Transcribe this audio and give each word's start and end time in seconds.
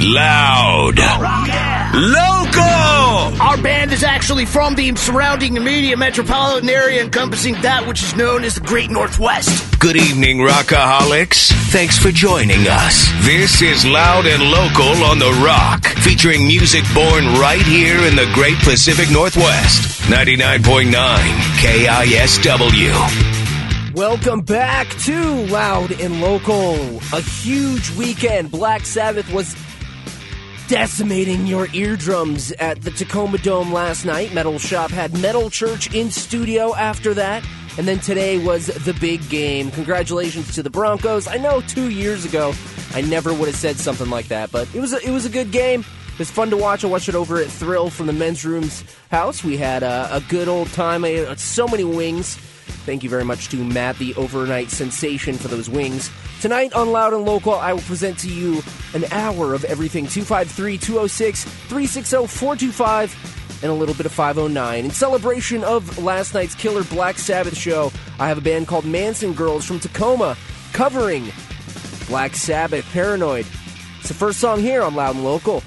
Loud. 0.00 0.98
Local. 1.94 3.40
Our 3.40 3.56
band 3.62 3.92
is 3.92 4.02
actually 4.02 4.44
from 4.44 4.74
the 4.74 4.92
surrounding 4.96 5.56
immediate 5.56 5.98
metropolitan 5.98 6.68
area 6.68 7.00
encompassing 7.00 7.54
that 7.62 7.86
which 7.86 8.02
is 8.02 8.16
known 8.16 8.42
as 8.42 8.56
the 8.56 8.60
Great 8.60 8.90
Northwest. 8.90 9.78
Good 9.78 9.96
evening, 9.96 10.38
Rockaholics. 10.38 11.52
Thanks 11.70 11.96
for 11.96 12.10
joining 12.10 12.66
us. 12.66 13.08
This 13.20 13.62
is 13.62 13.86
Loud 13.86 14.26
and 14.26 14.42
Local 14.42 15.04
on 15.04 15.20
The 15.20 15.30
Rock, 15.44 15.86
featuring 16.02 16.44
music 16.44 16.82
born 16.92 17.26
right 17.38 17.62
here 17.62 17.98
in 18.04 18.16
the 18.16 18.28
Great 18.34 18.58
Pacific 18.58 19.12
Northwest. 19.12 20.02
99.9 20.10 20.90
KISW. 21.60 23.34
Welcome 23.94 24.40
back 24.40 24.88
to 25.04 25.46
Loud 25.46 25.92
and 26.00 26.20
Local. 26.20 26.74
A 27.12 27.20
huge 27.20 27.92
weekend. 27.92 28.50
Black 28.50 28.84
Sabbath 28.86 29.32
was 29.32 29.54
decimating 30.68 31.46
your 31.46 31.68
eardrums 31.72 32.52
at 32.52 32.80
the 32.82 32.90
Tacoma 32.90 33.38
Dome 33.38 33.72
last 33.72 34.04
night. 34.04 34.32
Metal 34.32 34.58
Shop 34.58 34.90
had 34.90 35.18
Metal 35.20 35.50
Church 35.50 35.94
in 35.94 36.10
studio 36.10 36.74
after 36.74 37.14
that. 37.14 37.44
And 37.76 37.88
then 37.88 37.98
today 37.98 38.38
was 38.44 38.66
the 38.66 38.94
big 38.94 39.28
game. 39.28 39.70
Congratulations 39.72 40.54
to 40.54 40.62
the 40.62 40.70
Broncos. 40.70 41.26
I 41.26 41.36
know 41.36 41.60
two 41.60 41.90
years 41.90 42.24
ago 42.24 42.54
I 42.94 43.00
never 43.00 43.34
would 43.34 43.46
have 43.46 43.56
said 43.56 43.76
something 43.76 44.08
like 44.08 44.28
that, 44.28 44.52
but 44.52 44.72
it 44.74 44.80
was 44.80 44.92
a, 44.92 45.04
it 45.06 45.10
was 45.10 45.26
a 45.26 45.30
good 45.30 45.50
game. 45.50 45.80
It 45.80 46.18
was 46.18 46.30
fun 46.30 46.50
to 46.50 46.56
watch. 46.56 46.84
I 46.84 46.86
watched 46.86 47.08
it 47.08 47.16
over 47.16 47.38
at 47.38 47.48
Thrill 47.48 47.90
from 47.90 48.06
the 48.06 48.12
men's 48.12 48.44
rooms 48.44 48.84
house. 49.10 49.42
We 49.42 49.56
had 49.56 49.82
a, 49.82 50.08
a 50.12 50.20
good 50.28 50.46
old 50.46 50.68
time. 50.68 51.04
I 51.04 51.34
so 51.34 51.66
many 51.66 51.82
wings. 51.82 52.38
Thank 52.84 53.02
you 53.02 53.08
very 53.08 53.24
much 53.24 53.48
to 53.48 53.64
Matt, 53.64 53.96
the 53.96 54.14
overnight 54.16 54.70
sensation, 54.70 55.36
for 55.36 55.48
those 55.48 55.70
wings. 55.70 56.10
Tonight 56.42 56.74
on 56.74 56.92
Loud 56.92 57.14
and 57.14 57.24
Local, 57.24 57.54
I 57.54 57.72
will 57.72 57.80
present 57.80 58.18
to 58.18 58.28
you 58.28 58.62
an 58.92 59.06
hour 59.10 59.54
of 59.54 59.64
everything 59.64 60.06
253 60.06 60.76
206 60.76 61.44
360 61.44 62.26
425 62.26 63.60
and 63.62 63.72
a 63.72 63.74
little 63.74 63.94
bit 63.94 64.04
of 64.04 64.12
509. 64.12 64.84
In 64.84 64.90
celebration 64.90 65.64
of 65.64 65.98
last 65.98 66.34
night's 66.34 66.54
killer 66.54 66.84
Black 66.84 67.16
Sabbath 67.18 67.56
show, 67.56 67.90
I 68.18 68.28
have 68.28 68.36
a 68.36 68.42
band 68.42 68.68
called 68.68 68.84
Manson 68.84 69.32
Girls 69.32 69.64
from 69.64 69.80
Tacoma 69.80 70.36
covering 70.74 71.32
Black 72.08 72.36
Sabbath 72.36 72.84
Paranoid. 72.92 73.46
It's 74.00 74.08
the 74.08 74.14
first 74.14 74.40
song 74.40 74.60
here 74.60 74.82
on 74.82 74.94
Loud 74.94 75.14
and 75.14 75.24
Local. 75.24 75.62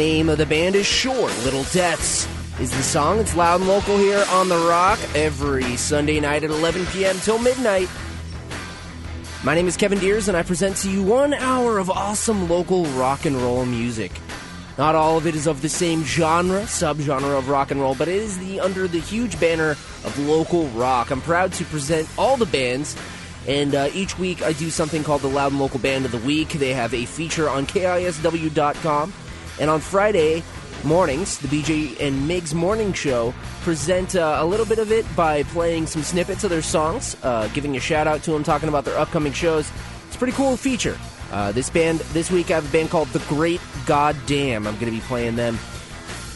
Name 0.00 0.30
of 0.30 0.38
the 0.38 0.46
band 0.46 0.74
is 0.74 0.86
Short 0.86 1.30
Little 1.44 1.64
Deaths. 1.64 2.26
Is 2.58 2.70
the 2.70 2.82
song? 2.82 3.18
It's 3.18 3.36
loud 3.36 3.60
and 3.60 3.68
local 3.68 3.98
here 3.98 4.24
on 4.30 4.48
The 4.48 4.56
Rock 4.56 4.98
every 5.14 5.76
Sunday 5.76 6.20
night 6.20 6.42
at 6.42 6.48
11 6.48 6.86
p.m. 6.86 7.16
till 7.18 7.38
midnight. 7.38 7.86
My 9.44 9.54
name 9.54 9.68
is 9.68 9.76
Kevin 9.76 9.98
Deers, 9.98 10.26
and 10.26 10.38
I 10.38 10.42
present 10.42 10.78
to 10.78 10.90
you 10.90 11.02
one 11.02 11.34
hour 11.34 11.76
of 11.76 11.90
awesome 11.90 12.48
local 12.48 12.86
rock 12.86 13.26
and 13.26 13.36
roll 13.36 13.66
music. 13.66 14.10
Not 14.78 14.94
all 14.94 15.18
of 15.18 15.26
it 15.26 15.34
is 15.34 15.46
of 15.46 15.60
the 15.60 15.68
same 15.68 16.02
genre, 16.04 16.62
subgenre 16.62 17.36
of 17.36 17.50
rock 17.50 17.70
and 17.70 17.78
roll, 17.78 17.94
but 17.94 18.08
it 18.08 18.14
is 18.14 18.38
the 18.38 18.58
under 18.58 18.88
the 18.88 19.00
huge 19.00 19.38
banner 19.38 19.72
of 19.72 20.18
local 20.20 20.66
rock. 20.68 21.10
I'm 21.10 21.20
proud 21.20 21.52
to 21.52 21.64
present 21.66 22.08
all 22.16 22.38
the 22.38 22.46
bands, 22.46 22.96
and 23.46 23.74
uh, 23.74 23.90
each 23.92 24.18
week 24.18 24.40
I 24.42 24.54
do 24.54 24.70
something 24.70 25.04
called 25.04 25.20
the 25.20 25.28
Loud 25.28 25.52
and 25.52 25.60
Local 25.60 25.78
Band 25.78 26.06
of 26.06 26.12
the 26.12 26.18
Week. 26.26 26.48
They 26.48 26.72
have 26.72 26.94
a 26.94 27.04
feature 27.04 27.50
on 27.50 27.66
KISW.com, 27.66 29.12
and 29.60 29.70
on 29.70 29.78
Friday 29.80 30.42
mornings, 30.84 31.38
the 31.38 31.48
BJ 31.48 32.00
and 32.00 32.28
Migs 32.28 32.54
Morning 32.54 32.92
Show 32.94 33.34
present 33.60 34.16
uh, 34.16 34.38
a 34.40 34.46
little 34.46 34.64
bit 34.64 34.78
of 34.78 34.90
it 34.90 35.04
by 35.14 35.42
playing 35.44 35.86
some 35.86 36.02
snippets 36.02 36.42
of 36.44 36.50
their 36.50 36.62
songs, 36.62 37.16
uh, 37.22 37.48
giving 37.48 37.76
a 37.76 37.80
shout 37.80 38.06
out 38.06 38.22
to 38.22 38.32
them, 38.32 38.42
talking 38.42 38.70
about 38.70 38.86
their 38.86 38.98
upcoming 38.98 39.32
shows. 39.32 39.70
It's 40.06 40.16
a 40.16 40.18
pretty 40.18 40.32
cool 40.32 40.56
feature. 40.56 40.98
Uh, 41.30 41.52
this 41.52 41.68
band, 41.68 42.00
this 42.12 42.30
week, 42.30 42.50
I 42.50 42.54
have 42.54 42.68
a 42.68 42.72
band 42.72 42.90
called 42.90 43.08
The 43.08 43.20
Great 43.28 43.60
Goddamn. 43.86 44.66
I'm 44.66 44.74
going 44.74 44.86
to 44.86 44.98
be 44.98 45.00
playing 45.06 45.36
them 45.36 45.58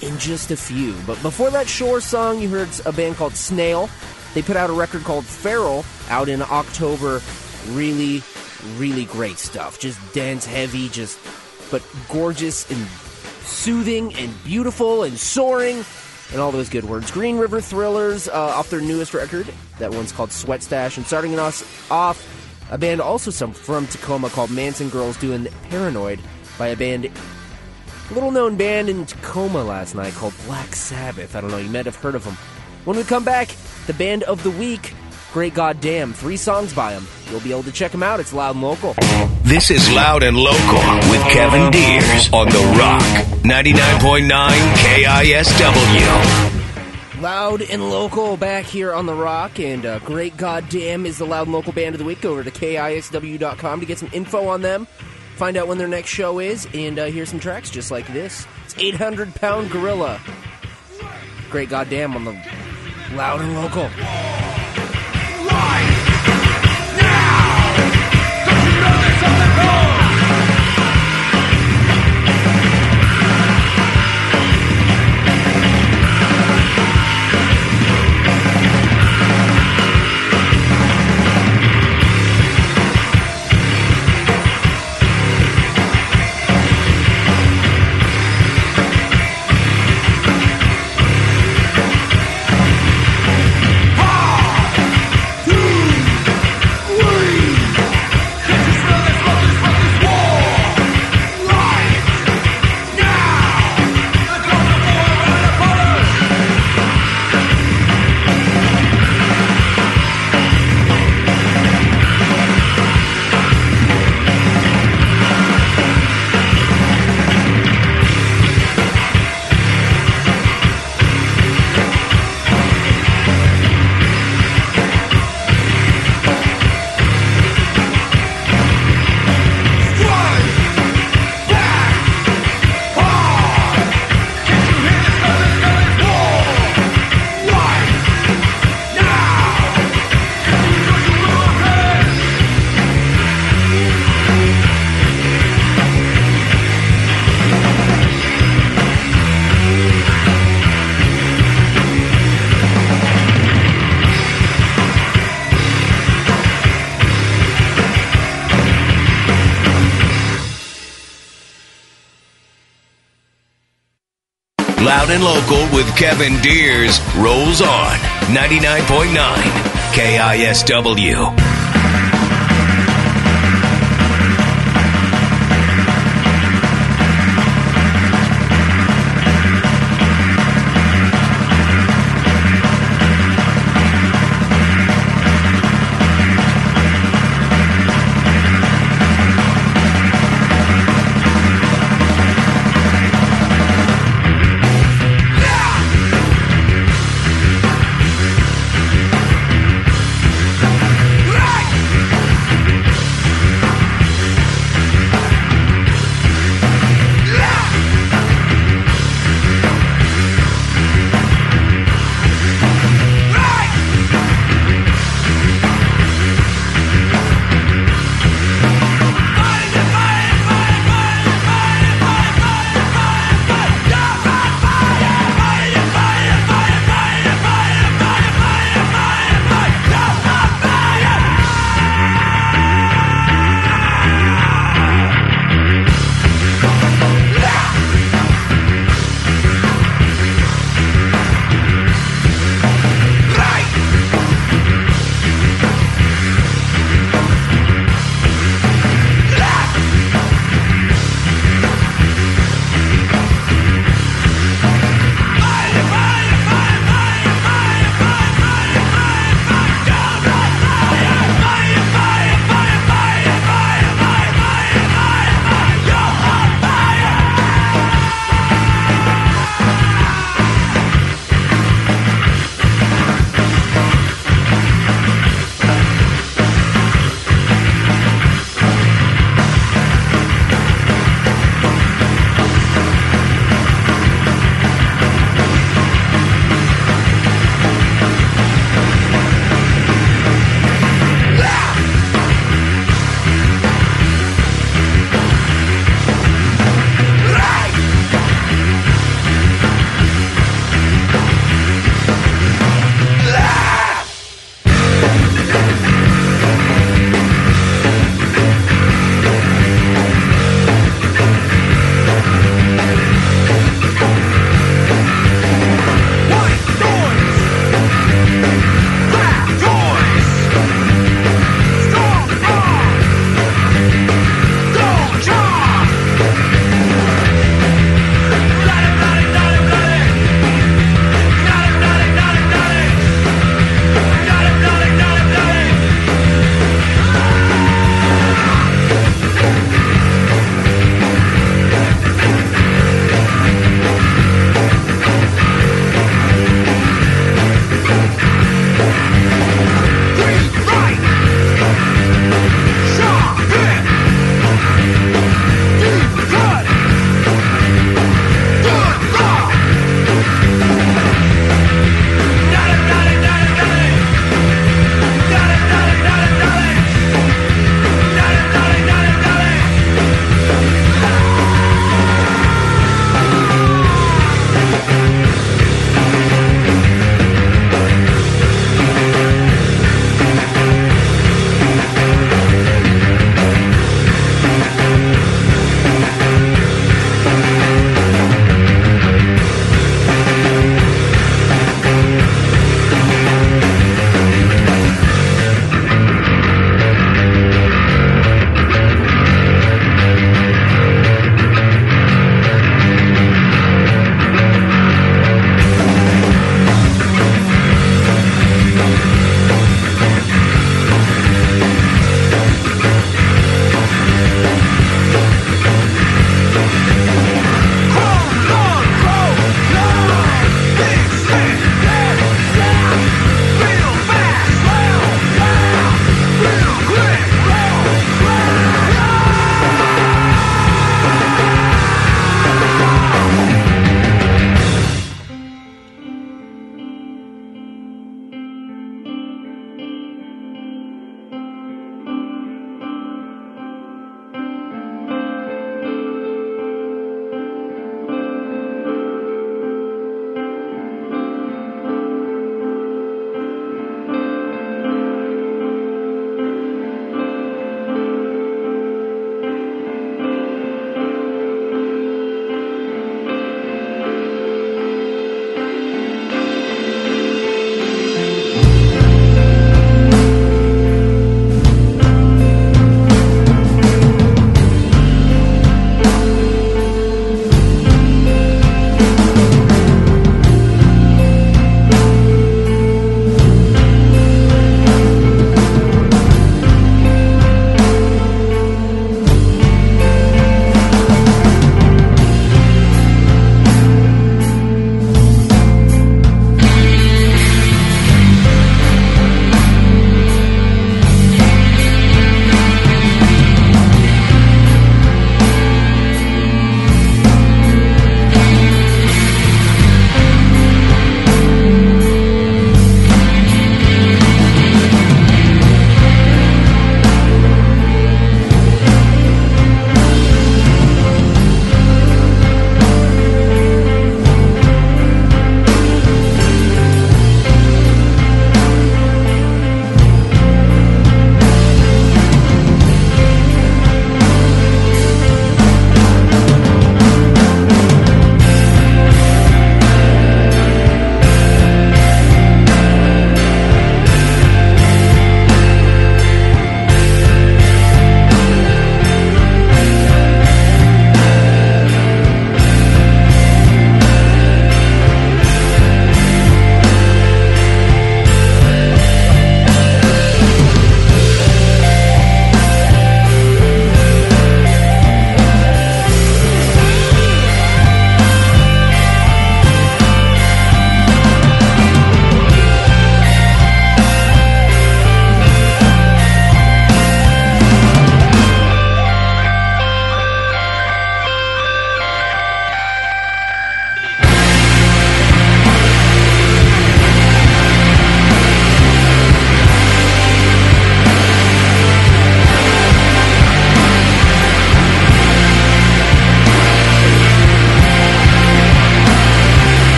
in 0.00 0.18
just 0.18 0.50
a 0.50 0.56
few. 0.56 0.94
But 1.06 1.20
before 1.22 1.50
that 1.50 1.68
Shore 1.68 2.00
song, 2.00 2.40
you 2.40 2.48
heard 2.48 2.68
a 2.86 2.92
band 2.92 3.16
called 3.16 3.36
Snail. 3.36 3.88
They 4.34 4.42
put 4.42 4.56
out 4.56 4.70
a 4.70 4.72
record 4.72 5.04
called 5.04 5.26
Feral 5.26 5.84
out 6.08 6.28
in 6.28 6.40
October. 6.42 7.20
Really, 7.68 8.22
really 8.76 9.04
great 9.04 9.38
stuff. 9.38 9.78
Just 9.78 10.00
dense, 10.14 10.46
heavy, 10.46 10.88
just 10.88 11.18
but 11.70 11.82
gorgeous 12.08 12.68
and 12.70 12.84
soothing 13.50 14.14
and 14.14 14.44
beautiful 14.44 15.02
and 15.02 15.18
soaring 15.18 15.84
and 16.32 16.40
all 16.40 16.52
those 16.52 16.68
good 16.68 16.84
words. 16.84 17.10
Green 17.10 17.36
River 17.36 17.60
Thrillers 17.60 18.28
uh, 18.28 18.32
off 18.32 18.70
their 18.70 18.80
newest 18.80 19.14
record. 19.14 19.52
That 19.78 19.92
one's 19.92 20.12
called 20.12 20.32
Sweat 20.32 20.62
Stash. 20.62 20.96
And 20.96 21.06
starting 21.06 21.38
us 21.38 21.64
off, 21.90 22.24
a 22.70 22.78
band 22.78 23.00
also 23.00 23.30
some 23.30 23.52
from 23.52 23.86
Tacoma 23.88 24.30
called 24.30 24.50
Manson 24.50 24.88
Girls 24.88 25.16
doing 25.16 25.48
Paranoid 25.68 26.20
by 26.56 26.68
a 26.68 26.76
band, 26.76 27.10
little 28.12 28.30
known 28.30 28.56
band 28.56 28.88
in 28.88 29.06
Tacoma 29.06 29.64
last 29.64 29.94
night 29.94 30.14
called 30.14 30.34
Black 30.46 30.74
Sabbath. 30.74 31.34
I 31.34 31.40
don't 31.40 31.50
know, 31.50 31.58
you 31.58 31.70
might 31.70 31.86
have 31.86 31.96
heard 31.96 32.14
of 32.14 32.24
them. 32.24 32.34
When 32.84 32.96
we 32.96 33.02
come 33.02 33.24
back, 33.24 33.48
the 33.86 33.94
band 33.94 34.22
of 34.24 34.42
the 34.42 34.50
week, 34.50 34.94
Great 35.32 35.54
Goddamn, 35.54 36.12
three 36.12 36.36
songs 36.36 36.74
by 36.74 36.92
them. 36.92 37.06
You'll 37.30 37.40
be 37.40 37.52
able 37.52 37.62
to 37.62 37.70
check 37.72 37.92
them 37.92 38.02
out. 38.02 38.18
It's 38.18 38.32
loud 38.32 38.56
and 38.56 38.64
local. 38.64 38.94
This 39.44 39.70
is 39.70 39.90
Loud 39.92 40.22
and 40.22 40.36
Local 40.36 40.78
with 41.10 41.22
Kevin 41.32 41.70
Deers 41.70 42.32
on 42.32 42.48
The 42.48 42.76
Rock 42.78 43.02
99.9 43.42 44.28
KISW. 44.74 47.20
Loud 47.20 47.62
and 47.62 47.90
local 47.90 48.36
back 48.36 48.64
here 48.64 48.92
on 48.92 49.06
The 49.06 49.14
Rock, 49.14 49.58
and 49.58 49.84
uh, 49.86 49.98
Great 50.00 50.36
Goddamn 50.36 51.06
is 51.06 51.18
the 51.18 51.26
Loud 51.26 51.46
and 51.48 51.52
Local 51.52 51.72
Band 51.72 51.94
of 51.94 51.98
the 51.98 52.04
Week. 52.04 52.20
Go 52.20 52.32
over 52.32 52.44
to 52.44 52.50
KISW.com 52.50 53.80
to 53.80 53.86
get 53.86 53.98
some 53.98 54.10
info 54.12 54.46
on 54.48 54.62
them, 54.62 54.86
find 55.36 55.56
out 55.56 55.68
when 55.68 55.78
their 55.78 55.88
next 55.88 56.10
show 56.10 56.38
is, 56.38 56.68
and 56.74 56.98
uh, 56.98 57.06
hear 57.06 57.26
some 57.26 57.40
tracks 57.40 57.70
just 57.70 57.90
like 57.90 58.06
this. 58.12 58.46
It's 58.64 58.76
800 58.78 59.34
Pound 59.34 59.70
Gorilla. 59.70 60.20
Great 61.50 61.68
Goddamn 61.70 62.14
on 62.14 62.24
the 62.24 62.32
Loud 63.14 63.40
and 63.40 63.54
Local. 63.54 63.88
on 69.22 69.38
the. 69.38 69.89
Loud 164.90 165.10
and 165.10 165.22
Local 165.22 165.72
with 165.72 165.86
Kevin 165.96 166.42
Deers 166.42 166.98
rolls 167.14 167.60
on 167.60 167.96
99.9 168.34 169.14
KISW. 169.94 171.59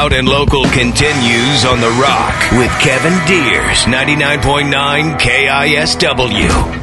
Loud 0.00 0.14
and 0.14 0.26
Local 0.26 0.64
continues 0.64 1.66
on 1.66 1.78
The 1.78 1.90
Rock 2.00 2.52
with 2.52 2.70
Kevin 2.80 3.12
Deers, 3.26 3.84
99.9 3.84 5.18
KISW. 5.18 6.79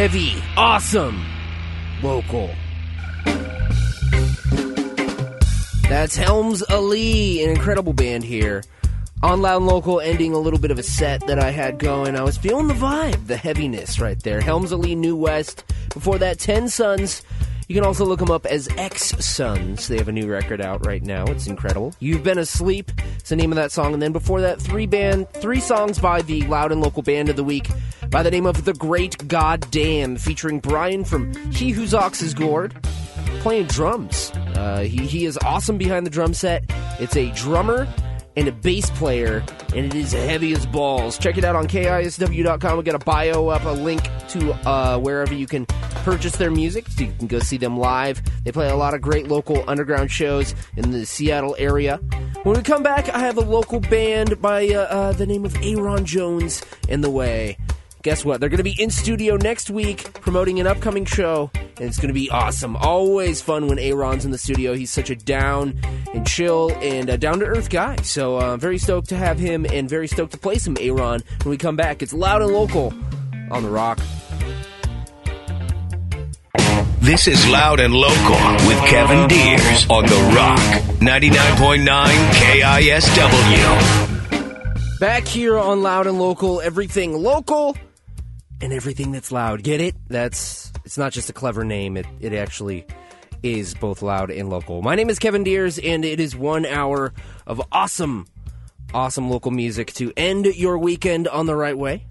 Heavy, 0.00 0.42
awesome, 0.56 1.22
local. 2.02 2.48
That's 5.90 6.16
Helms 6.16 6.62
Alee, 6.70 7.44
an 7.44 7.50
incredible 7.50 7.92
band 7.92 8.24
here. 8.24 8.64
On 9.22 9.42
Loud 9.42 9.58
and 9.58 9.66
Local, 9.66 10.00
ending 10.00 10.32
a 10.32 10.38
little 10.38 10.58
bit 10.58 10.70
of 10.70 10.78
a 10.78 10.82
set 10.82 11.26
that 11.26 11.38
I 11.38 11.50
had 11.50 11.78
going. 11.78 12.16
I 12.16 12.22
was 12.22 12.38
feeling 12.38 12.68
the 12.68 12.72
vibe, 12.72 13.26
the 13.26 13.36
heaviness 13.36 14.00
right 14.00 14.18
there. 14.22 14.40
Helms 14.40 14.72
Alee, 14.72 14.94
New 14.94 15.16
West. 15.16 15.64
Before 15.92 16.16
that, 16.16 16.38
Ten 16.38 16.70
Sons. 16.70 17.20
You 17.70 17.74
can 17.74 17.84
also 17.84 18.04
look 18.04 18.18
them 18.18 18.32
up 18.32 18.46
as 18.46 18.68
X 18.76 19.14
Sons. 19.24 19.86
They 19.86 19.96
have 19.98 20.08
a 20.08 20.12
new 20.12 20.28
record 20.28 20.60
out 20.60 20.84
right 20.84 21.04
now. 21.04 21.22
It's 21.26 21.46
incredible. 21.46 21.94
You've 22.00 22.24
Been 22.24 22.36
Asleep. 22.36 22.90
It's 23.14 23.28
the 23.28 23.36
name 23.36 23.52
of 23.52 23.56
that 23.56 23.70
song. 23.70 23.94
And 23.94 24.02
then 24.02 24.10
before 24.10 24.40
that, 24.40 24.60
three 24.60 24.86
band, 24.86 25.30
three 25.34 25.60
songs 25.60 26.00
by 26.00 26.22
the 26.22 26.42
Loud 26.48 26.72
and 26.72 26.80
Local 26.80 27.00
Band 27.00 27.28
of 27.28 27.36
the 27.36 27.44
Week 27.44 27.68
by 28.08 28.24
the 28.24 28.30
name 28.32 28.44
of 28.44 28.64
The 28.64 28.72
Great 28.72 29.28
Goddamn, 29.28 30.16
featuring 30.16 30.58
Brian 30.58 31.04
from 31.04 31.32
He 31.52 31.70
Whose 31.70 31.94
Ox 31.94 32.22
is 32.22 32.34
Gored, 32.34 32.74
playing 33.38 33.68
drums. 33.68 34.32
Uh, 34.56 34.80
he, 34.80 35.06
he 35.06 35.24
is 35.24 35.38
awesome 35.44 35.78
behind 35.78 36.04
the 36.04 36.10
drum 36.10 36.34
set. 36.34 36.64
It's 36.98 37.16
a 37.16 37.30
drummer 37.34 37.86
and 38.36 38.48
a 38.48 38.52
bass 38.52 38.90
player, 38.90 39.44
and 39.74 39.86
it 39.86 39.94
is 39.94 40.12
heavy 40.12 40.52
as 40.52 40.66
balls. 40.66 41.18
Check 41.18 41.38
it 41.38 41.44
out 41.44 41.56
on 41.56 41.66
KISW.com. 41.66 42.78
We 42.78 42.84
got 42.84 42.94
a 42.94 43.04
bio 43.04 43.48
up, 43.48 43.64
a 43.64 43.70
link 43.70 44.08
to 44.28 44.52
uh, 44.68 44.98
wherever 44.98 45.34
you 45.34 45.46
can 45.46 45.66
purchase 46.04 46.36
their 46.36 46.50
music 46.50 46.88
so 46.88 47.04
you 47.04 47.12
can 47.18 47.26
go 47.26 47.38
see 47.40 47.56
them 47.56 47.78
live. 47.78 48.22
They 48.44 48.52
play 48.52 48.70
a 48.70 48.76
lot 48.76 48.94
of 48.94 49.00
great 49.00 49.28
local 49.28 49.68
underground 49.68 50.10
shows 50.10 50.54
in 50.76 50.90
the 50.90 51.04
Seattle 51.04 51.56
area. 51.58 51.96
When 52.42 52.56
we 52.56 52.62
come 52.62 52.82
back, 52.82 53.08
I 53.10 53.18
have 53.18 53.36
a 53.36 53.42
local 53.42 53.80
band 53.80 54.40
by 54.40 54.68
uh, 54.68 54.80
uh, 54.80 55.12
the 55.12 55.26
name 55.26 55.44
of 55.44 55.56
Aaron 55.62 56.04
Jones 56.04 56.62
in 56.88 57.00
the 57.00 57.10
way. 57.10 57.58
Guess 58.02 58.24
what? 58.24 58.40
They're 58.40 58.48
going 58.48 58.58
to 58.58 58.64
be 58.64 58.80
in 58.80 58.88
studio 58.88 59.36
next 59.36 59.68
week 59.68 60.14
promoting 60.14 60.58
an 60.58 60.66
upcoming 60.66 61.04
show, 61.04 61.50
and 61.54 61.80
it's 61.80 61.98
going 61.98 62.08
to 62.08 62.14
be 62.14 62.30
awesome. 62.30 62.74
Always 62.76 63.42
fun 63.42 63.66
when 63.66 63.78
Aaron's 63.78 64.24
in 64.24 64.30
the 64.30 64.38
studio. 64.38 64.72
He's 64.74 64.90
such 64.90 65.10
a 65.10 65.16
down 65.16 65.78
and 66.14 66.26
chill 66.26 66.72
and 66.80 67.10
uh, 67.10 67.18
down 67.18 67.40
to 67.40 67.44
earth 67.44 67.68
guy. 67.68 67.96
So 67.96 68.40
uh, 68.40 68.56
very 68.56 68.78
stoked 68.78 69.10
to 69.10 69.16
have 69.16 69.38
him, 69.38 69.66
and 69.70 69.86
very 69.86 70.08
stoked 70.08 70.32
to 70.32 70.38
play 70.38 70.56
some 70.56 70.78
Aaron 70.80 71.20
when 71.42 71.50
we 71.50 71.58
come 71.58 71.76
back. 71.76 72.02
It's 72.02 72.14
loud 72.14 72.40
and 72.40 72.52
local 72.52 72.94
on 73.50 73.64
the 73.64 73.70
Rock. 73.70 74.00
This 77.00 77.26
is 77.26 77.46
Loud 77.48 77.80
and 77.80 77.94
Local 77.94 78.36
with 78.66 78.78
Kevin 78.88 79.26
Deers 79.26 79.86
on 79.90 80.04
The 80.04 80.32
Rock 80.36 80.60
99.9 81.00 81.86
KISW. 82.32 84.20
Back 85.00 85.24
here 85.24 85.58
on 85.58 85.82
Loud 85.82 86.06
and 86.06 86.18
Local, 86.18 86.60
everything 86.60 87.14
local 87.14 87.74
and 88.60 88.72
everything 88.72 89.12
that's 89.12 89.32
loud. 89.32 89.62
Get 89.62 89.80
it? 89.80 89.94
That's 90.08 90.72
it's 90.84 90.98
not 90.98 91.12
just 91.12 91.30
a 91.30 91.32
clever 91.32 91.64
name. 91.64 91.96
It 91.96 92.06
it 92.20 92.32
actually 92.32 92.86
is 93.42 93.74
both 93.74 94.02
loud 94.02 94.30
and 94.30 94.50
local. 94.50 94.82
My 94.82 94.94
name 94.94 95.08
is 95.08 95.18
Kevin 95.18 95.44
Deers, 95.44 95.78
and 95.78 96.04
it 96.04 96.20
is 96.20 96.36
one 96.36 96.66
hour 96.66 97.12
of 97.46 97.60
awesome, 97.72 98.26
awesome 98.92 99.30
local 99.30 99.50
music 99.50 99.92
to 99.94 100.12
end 100.16 100.46
your 100.46 100.78
weekend 100.78 101.26
on 101.28 101.46
the 101.46 101.56
right 101.56 101.76
way. 101.76 102.04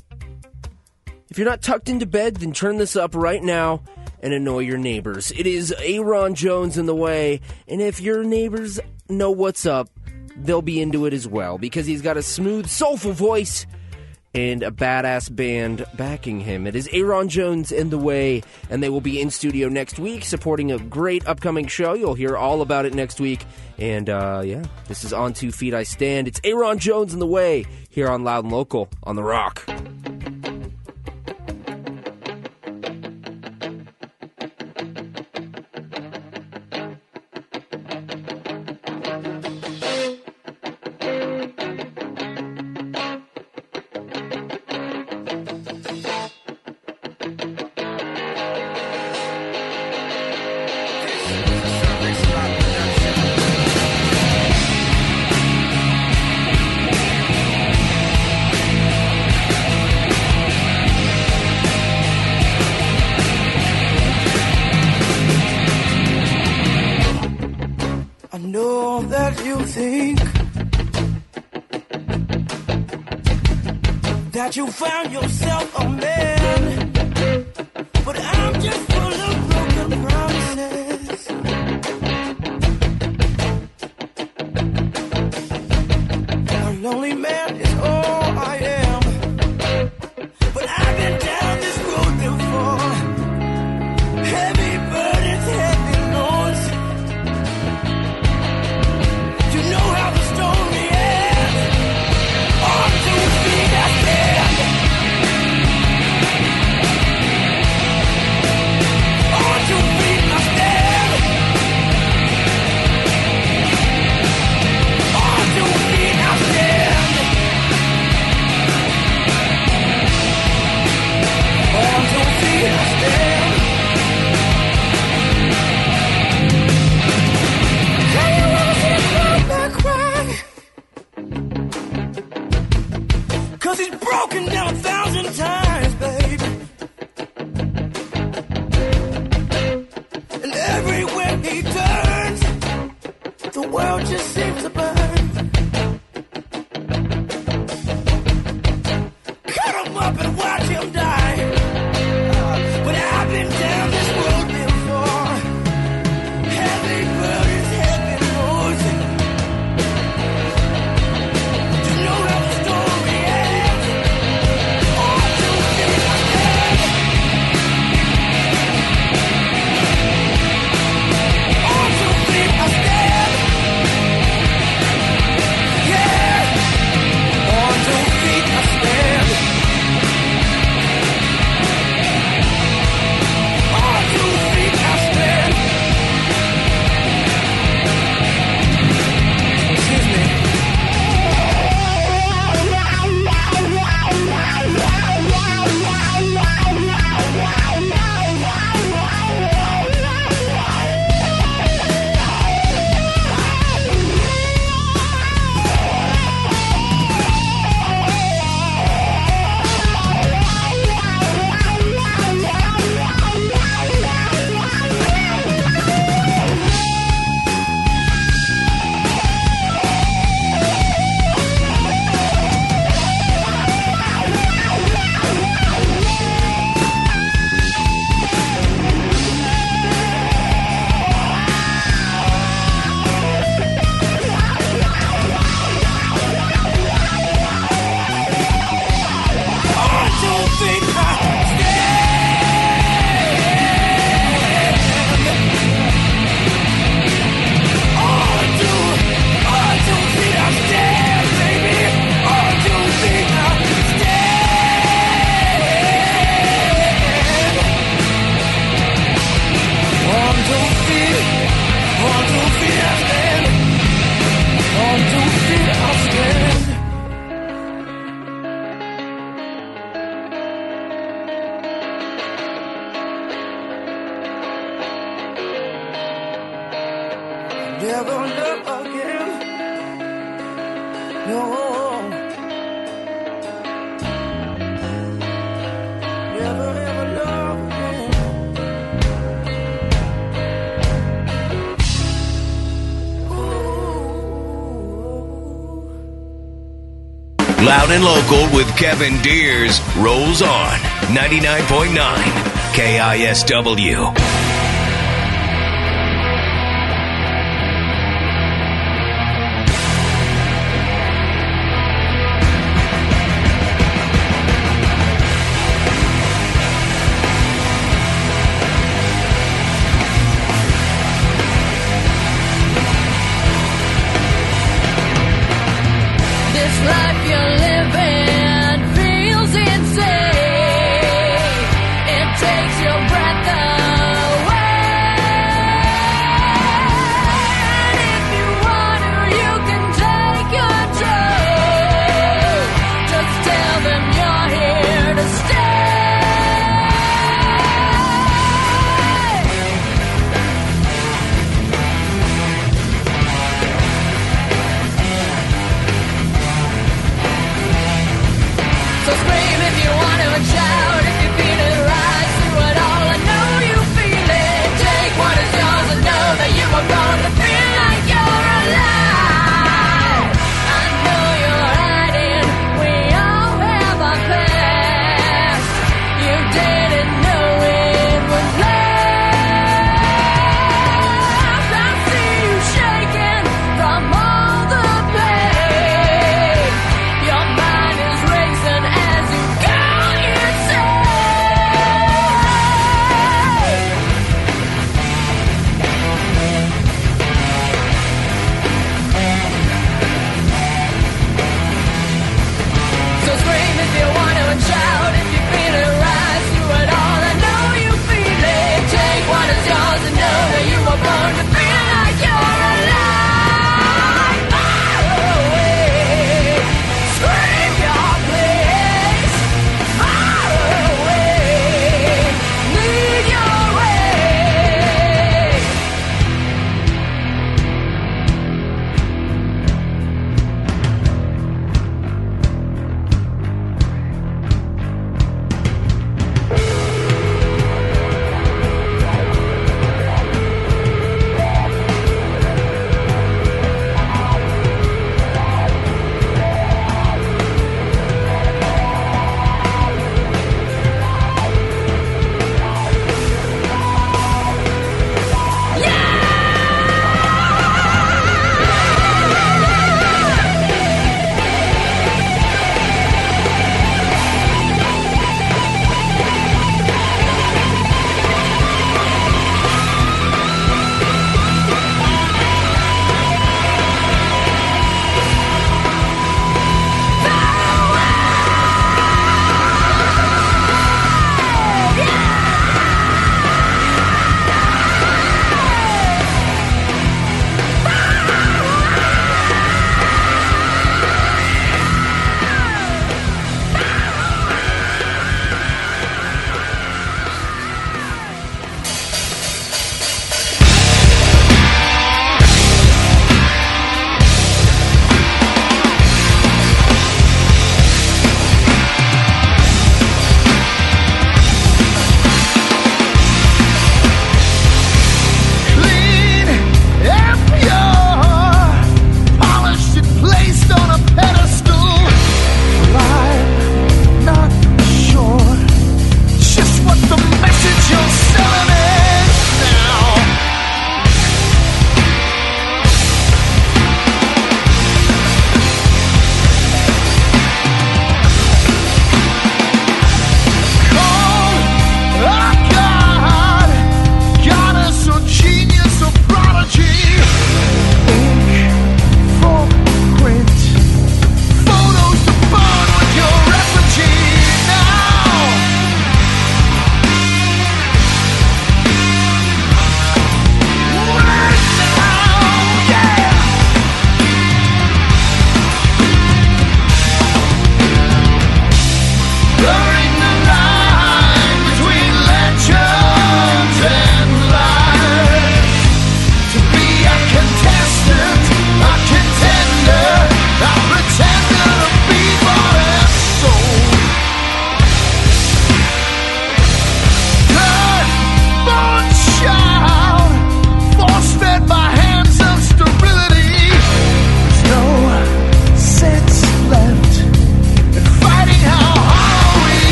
If 1.30 1.38
you're 1.38 1.47
not 1.47 1.62
tucked 1.62 1.89
into 1.89 2.08
bed, 2.08 2.38
then 2.38 2.54
turn 2.54 2.78
this 2.78 2.95
up 2.95 3.14
right 3.14 3.43
now 3.43 3.84
and 4.22 4.34
annoy 4.34 4.60
your 4.60 4.80
neighbors. 4.80 5.32
It 5.32 5.45
is 5.45 5.74
Aaron 5.80 6.34
Jones 6.34 6.78
in 6.78 6.88
the 6.88 6.95
way, 6.95 7.41
and 7.68 7.82
if 7.82 8.02
your 8.02 8.24
neighbors 8.24 8.80
know 9.08 9.30
what's 9.30 9.66
up, 9.66 9.89
they'll 10.36 10.62
be 10.62 10.82
into 10.82 11.06
it 11.06 11.14
as 11.14 11.28
well 11.28 11.58
because 11.58 11.86
he's 11.86 12.02
got 12.02 12.18
a 12.18 12.24
smooth, 12.24 12.68
soulful 12.68 13.14
voice 13.14 13.68
and 14.34 14.64
a 14.64 14.72
badass 14.72 15.36
band 15.36 15.86
backing 15.96 16.40
him. 16.40 16.68
It 16.68 16.76
is 16.76 16.88
Aaron 16.92 17.30
Jones 17.30 17.72
in 17.72 17.90
the 17.90 17.98
way, 17.98 18.44
and 18.70 18.82
they 18.84 18.90
will 18.90 19.02
be 19.02 19.20
in 19.22 19.30
studio 19.32 19.70
next 19.70 20.00
week 20.00 20.24
supporting 20.24 20.72
a 20.72 20.80
great 20.80 21.28
upcoming 21.28 21.68
show. 21.68 21.94
You'll 21.94 22.14
hear 22.14 22.38
all 22.38 22.62
about 22.62 22.86
it 22.86 22.94
next 22.94 23.20
week. 23.20 23.46
And 23.78 24.10
uh, 24.10 24.42
yeah, 24.46 24.64
this 24.88 25.04
is 25.04 25.14
On 25.14 25.34
Two 25.34 25.52
Feet 25.52 25.74
I 25.74 25.84
Stand. 25.84 26.28
It's 26.28 26.42
Aaron 26.44 26.80
Jones 26.80 27.14
in 27.14 27.20
the 27.20 27.28
way 27.28 27.66
here 27.90 28.10
on 28.10 28.24
Loud 28.24 28.44
and 28.46 28.54
Local 28.54 28.90
on 29.04 29.16
The 29.16 29.24
Rock. 29.24 29.68
Loud 297.80 297.92
and 297.92 298.04
Local 298.04 298.54
with 298.54 298.68
Kevin 298.76 299.22
Deers 299.22 299.80
rolls 299.96 300.42
on 300.42 300.78
99.9 301.16 301.96
KISW. 302.74 304.39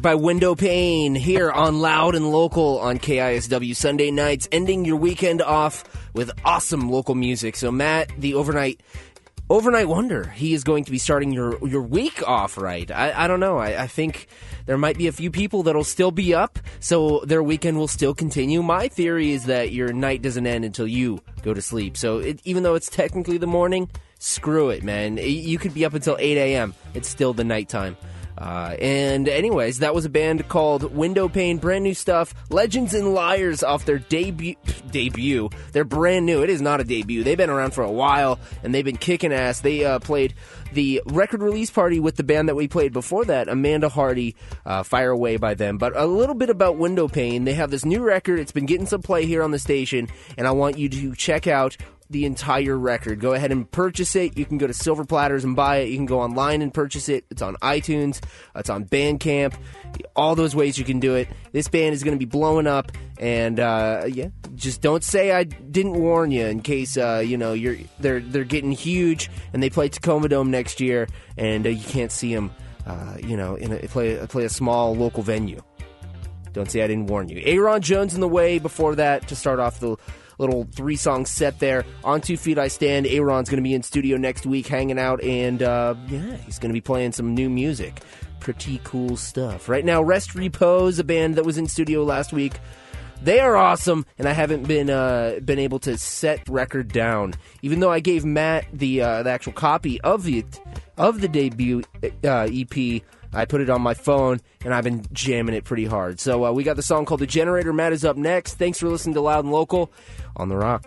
By 0.00 0.14
Window 0.14 0.54
Pane 0.54 1.14
here 1.14 1.50
on 1.50 1.80
Loud 1.80 2.14
and 2.14 2.30
Local 2.30 2.78
on 2.78 2.98
KISW 2.98 3.76
Sunday 3.76 4.10
nights, 4.10 4.48
ending 4.50 4.86
your 4.86 4.96
weekend 4.96 5.42
off 5.42 5.84
with 6.14 6.30
awesome 6.42 6.90
local 6.90 7.14
music. 7.14 7.54
So 7.54 7.70
Matt, 7.70 8.10
the 8.16 8.32
overnight 8.32 8.80
overnight 9.50 9.88
wonder, 9.88 10.24
he 10.30 10.54
is 10.54 10.64
going 10.64 10.84
to 10.84 10.90
be 10.90 10.96
starting 10.96 11.32
your 11.32 11.58
your 11.66 11.82
week 11.82 12.26
off 12.26 12.56
right. 12.56 12.90
I, 12.90 13.24
I 13.24 13.26
don't 13.26 13.40
know. 13.40 13.58
I, 13.58 13.82
I 13.82 13.86
think 13.88 14.28
there 14.64 14.78
might 14.78 14.96
be 14.96 15.06
a 15.06 15.12
few 15.12 15.30
people 15.30 15.64
that'll 15.64 15.84
still 15.84 16.12
be 16.12 16.32
up, 16.32 16.58
so 16.78 17.20
their 17.26 17.42
weekend 17.42 17.76
will 17.76 17.88
still 17.88 18.14
continue. 18.14 18.62
My 18.62 18.88
theory 18.88 19.32
is 19.32 19.44
that 19.46 19.70
your 19.70 19.92
night 19.92 20.22
doesn't 20.22 20.46
end 20.46 20.64
until 20.64 20.86
you 20.86 21.20
go 21.42 21.52
to 21.52 21.60
sleep. 21.60 21.98
So 21.98 22.20
it, 22.20 22.40
even 22.44 22.62
though 22.62 22.74
it's 22.74 22.88
technically 22.88 23.36
the 23.36 23.46
morning, 23.46 23.90
screw 24.18 24.70
it, 24.70 24.82
man. 24.82 25.18
You 25.18 25.58
could 25.58 25.74
be 25.74 25.84
up 25.84 25.92
until 25.92 26.16
8 26.18 26.38
a.m. 26.38 26.72
It's 26.94 27.08
still 27.08 27.34
the 27.34 27.44
nighttime. 27.44 27.98
Uh, 28.40 28.74
and 28.80 29.28
anyways, 29.28 29.80
that 29.80 29.94
was 29.94 30.06
a 30.06 30.08
band 30.08 30.48
called 30.48 30.94
Window 30.94 31.28
Pane, 31.28 31.58
brand 31.58 31.84
new 31.84 31.92
stuff. 31.92 32.34
Legends 32.50 32.94
and 32.94 33.12
Liars 33.12 33.62
off 33.62 33.84
their 33.84 33.98
debut. 33.98 34.56
Debut. 34.90 35.50
They're 35.72 35.84
brand 35.84 36.24
new. 36.24 36.42
It 36.42 36.48
is 36.48 36.62
not 36.62 36.80
a 36.80 36.84
debut. 36.84 37.22
They've 37.22 37.36
been 37.36 37.50
around 37.50 37.74
for 37.74 37.84
a 37.84 37.92
while 37.92 38.40
and 38.62 38.74
they've 38.74 38.84
been 38.84 38.96
kicking 38.96 39.32
ass. 39.32 39.60
They 39.60 39.84
uh, 39.84 39.98
played 39.98 40.34
the 40.72 41.02
record 41.06 41.42
release 41.42 41.70
party 41.70 42.00
with 42.00 42.16
the 42.16 42.22
band 42.24 42.48
that 42.48 42.54
we 42.54 42.66
played 42.66 42.92
before 42.92 43.24
that, 43.26 43.48
Amanda 43.48 43.88
Hardy, 43.88 44.36
uh, 44.64 44.82
Fire 44.82 45.10
Away 45.10 45.36
by 45.36 45.54
them. 45.54 45.78
But 45.78 45.96
a 45.96 46.06
little 46.06 46.34
bit 46.34 46.48
about 46.48 46.76
Window 46.76 47.08
Pane. 47.08 47.44
They 47.44 47.54
have 47.54 47.70
this 47.70 47.84
new 47.84 48.02
record. 48.02 48.40
It's 48.40 48.52
been 48.52 48.66
getting 48.66 48.86
some 48.86 49.02
play 49.02 49.26
here 49.26 49.42
on 49.42 49.50
the 49.50 49.58
station, 49.58 50.08
and 50.38 50.46
I 50.46 50.52
want 50.52 50.78
you 50.78 50.88
to 50.88 51.14
check 51.14 51.46
out 51.46 51.76
the 52.10 52.24
entire 52.24 52.76
record. 52.76 53.20
Go 53.20 53.32
ahead 53.32 53.52
and 53.52 53.70
purchase 53.70 54.16
it. 54.16 54.36
You 54.36 54.44
can 54.44 54.58
go 54.58 54.66
to 54.66 54.74
Silver 54.74 55.04
Platters 55.04 55.44
and 55.44 55.54
buy 55.54 55.78
it. 55.78 55.90
You 55.90 55.96
can 55.96 56.06
go 56.06 56.20
online 56.20 56.60
and 56.60 56.74
purchase 56.74 57.08
it. 57.08 57.24
It's 57.30 57.40
on 57.40 57.54
iTunes. 57.56 58.20
It's 58.56 58.68
on 58.68 58.84
Bandcamp. 58.84 59.54
All 60.16 60.34
those 60.34 60.54
ways 60.54 60.76
you 60.76 60.84
can 60.84 60.98
do 60.98 61.14
it. 61.14 61.28
This 61.52 61.68
band 61.68 61.94
is 61.94 62.02
going 62.02 62.14
to 62.14 62.18
be 62.18 62.28
blowing 62.28 62.66
up, 62.66 62.92
and 63.18 63.60
uh, 63.60 64.04
yeah, 64.08 64.28
just 64.56 64.82
don't 64.82 65.04
say 65.04 65.32
I 65.32 65.44
didn't 65.44 65.94
warn 65.94 66.32
you 66.32 66.46
in 66.46 66.60
case 66.60 66.96
uh, 66.96 67.22
you 67.24 67.36
know 67.36 67.52
you're 67.52 67.76
they're 68.00 68.20
they're 68.20 68.44
getting 68.44 68.72
huge 68.72 69.30
and 69.52 69.62
they 69.62 69.70
play 69.70 69.88
Tacoma 69.88 70.28
Dome 70.28 70.50
next 70.50 70.80
year, 70.80 71.08
and 71.36 71.66
uh, 71.66 71.70
you 71.70 71.84
can't 71.84 72.12
see 72.12 72.34
them. 72.34 72.52
Uh, 72.86 73.16
you 73.22 73.36
know, 73.36 73.54
in 73.54 73.72
a, 73.72 73.78
play 73.88 74.16
play 74.26 74.44
a 74.44 74.48
small 74.48 74.96
local 74.96 75.22
venue. 75.22 75.62
Don't 76.52 76.70
say 76.70 76.82
I 76.82 76.88
didn't 76.88 77.06
warn 77.06 77.28
you. 77.28 77.40
Aaron 77.44 77.80
Jones 77.80 78.14
in 78.14 78.20
the 78.20 78.28
way 78.28 78.58
before 78.58 78.96
that 78.96 79.28
to 79.28 79.36
start 79.36 79.60
off 79.60 79.78
the 79.78 79.96
little 80.40 80.66
three 80.72 80.96
song 80.96 81.26
set 81.26 81.58
there. 81.58 81.84
On 82.02 82.20
Two 82.20 82.36
Feet 82.36 82.58
I 82.58 82.68
Stand. 82.68 83.06
Aaron's 83.06 83.48
going 83.48 83.62
to 83.62 83.68
be 83.68 83.74
in 83.74 83.82
studio 83.82 84.16
next 84.16 84.46
week 84.46 84.66
hanging 84.66 84.98
out, 84.98 85.22
and 85.22 85.62
uh, 85.62 85.94
yeah, 86.08 86.36
he's 86.38 86.58
going 86.58 86.70
to 86.70 86.74
be 86.74 86.80
playing 86.80 87.12
some 87.12 87.34
new 87.34 87.50
music. 87.50 88.00
Pretty 88.40 88.80
cool 88.84 89.16
stuff. 89.16 89.68
Right 89.68 89.84
now, 89.84 90.02
Rest 90.02 90.34
Repose, 90.34 90.98
a 90.98 91.04
band 91.04 91.36
that 91.36 91.44
was 91.44 91.58
in 91.58 91.66
studio 91.66 92.02
last 92.02 92.32
week. 92.32 92.54
They 93.22 93.38
are 93.40 93.54
awesome, 93.54 94.06
and 94.18 94.26
I 94.26 94.32
haven't 94.32 94.66
been 94.66 94.88
uh, 94.88 95.40
been 95.44 95.58
able 95.58 95.78
to 95.80 95.98
set 95.98 96.48
record 96.48 96.88
down. 96.88 97.34
Even 97.60 97.80
though 97.80 97.92
I 97.92 98.00
gave 98.00 98.24
Matt 98.24 98.64
the 98.72 99.02
uh, 99.02 99.22
the 99.22 99.30
actual 99.30 99.52
copy 99.52 100.00
of 100.00 100.24
the 100.24 100.44
of 100.96 101.20
the 101.20 101.28
debut 101.28 101.82
uh, 102.24 102.48
EP, 102.50 103.02
I 103.34 103.44
put 103.44 103.60
it 103.60 103.68
on 103.68 103.82
my 103.82 103.92
phone, 103.92 104.40
and 104.64 104.72
I've 104.72 104.84
been 104.84 105.04
jamming 105.12 105.54
it 105.54 105.64
pretty 105.64 105.84
hard. 105.84 106.18
So 106.18 106.46
uh, 106.46 106.52
we 106.52 106.64
got 106.64 106.76
the 106.76 106.82
song 106.82 107.04
called 107.04 107.20
"The 107.20 107.26
Generator." 107.26 107.74
Matt 107.74 107.92
is 107.92 108.06
up 108.06 108.16
next. 108.16 108.54
Thanks 108.54 108.78
for 108.78 108.88
listening 108.88 109.14
to 109.14 109.20
Loud 109.20 109.44
and 109.44 109.52
Local 109.52 109.92
on 110.40 110.48
the 110.48 110.56
Rock. 110.56 110.86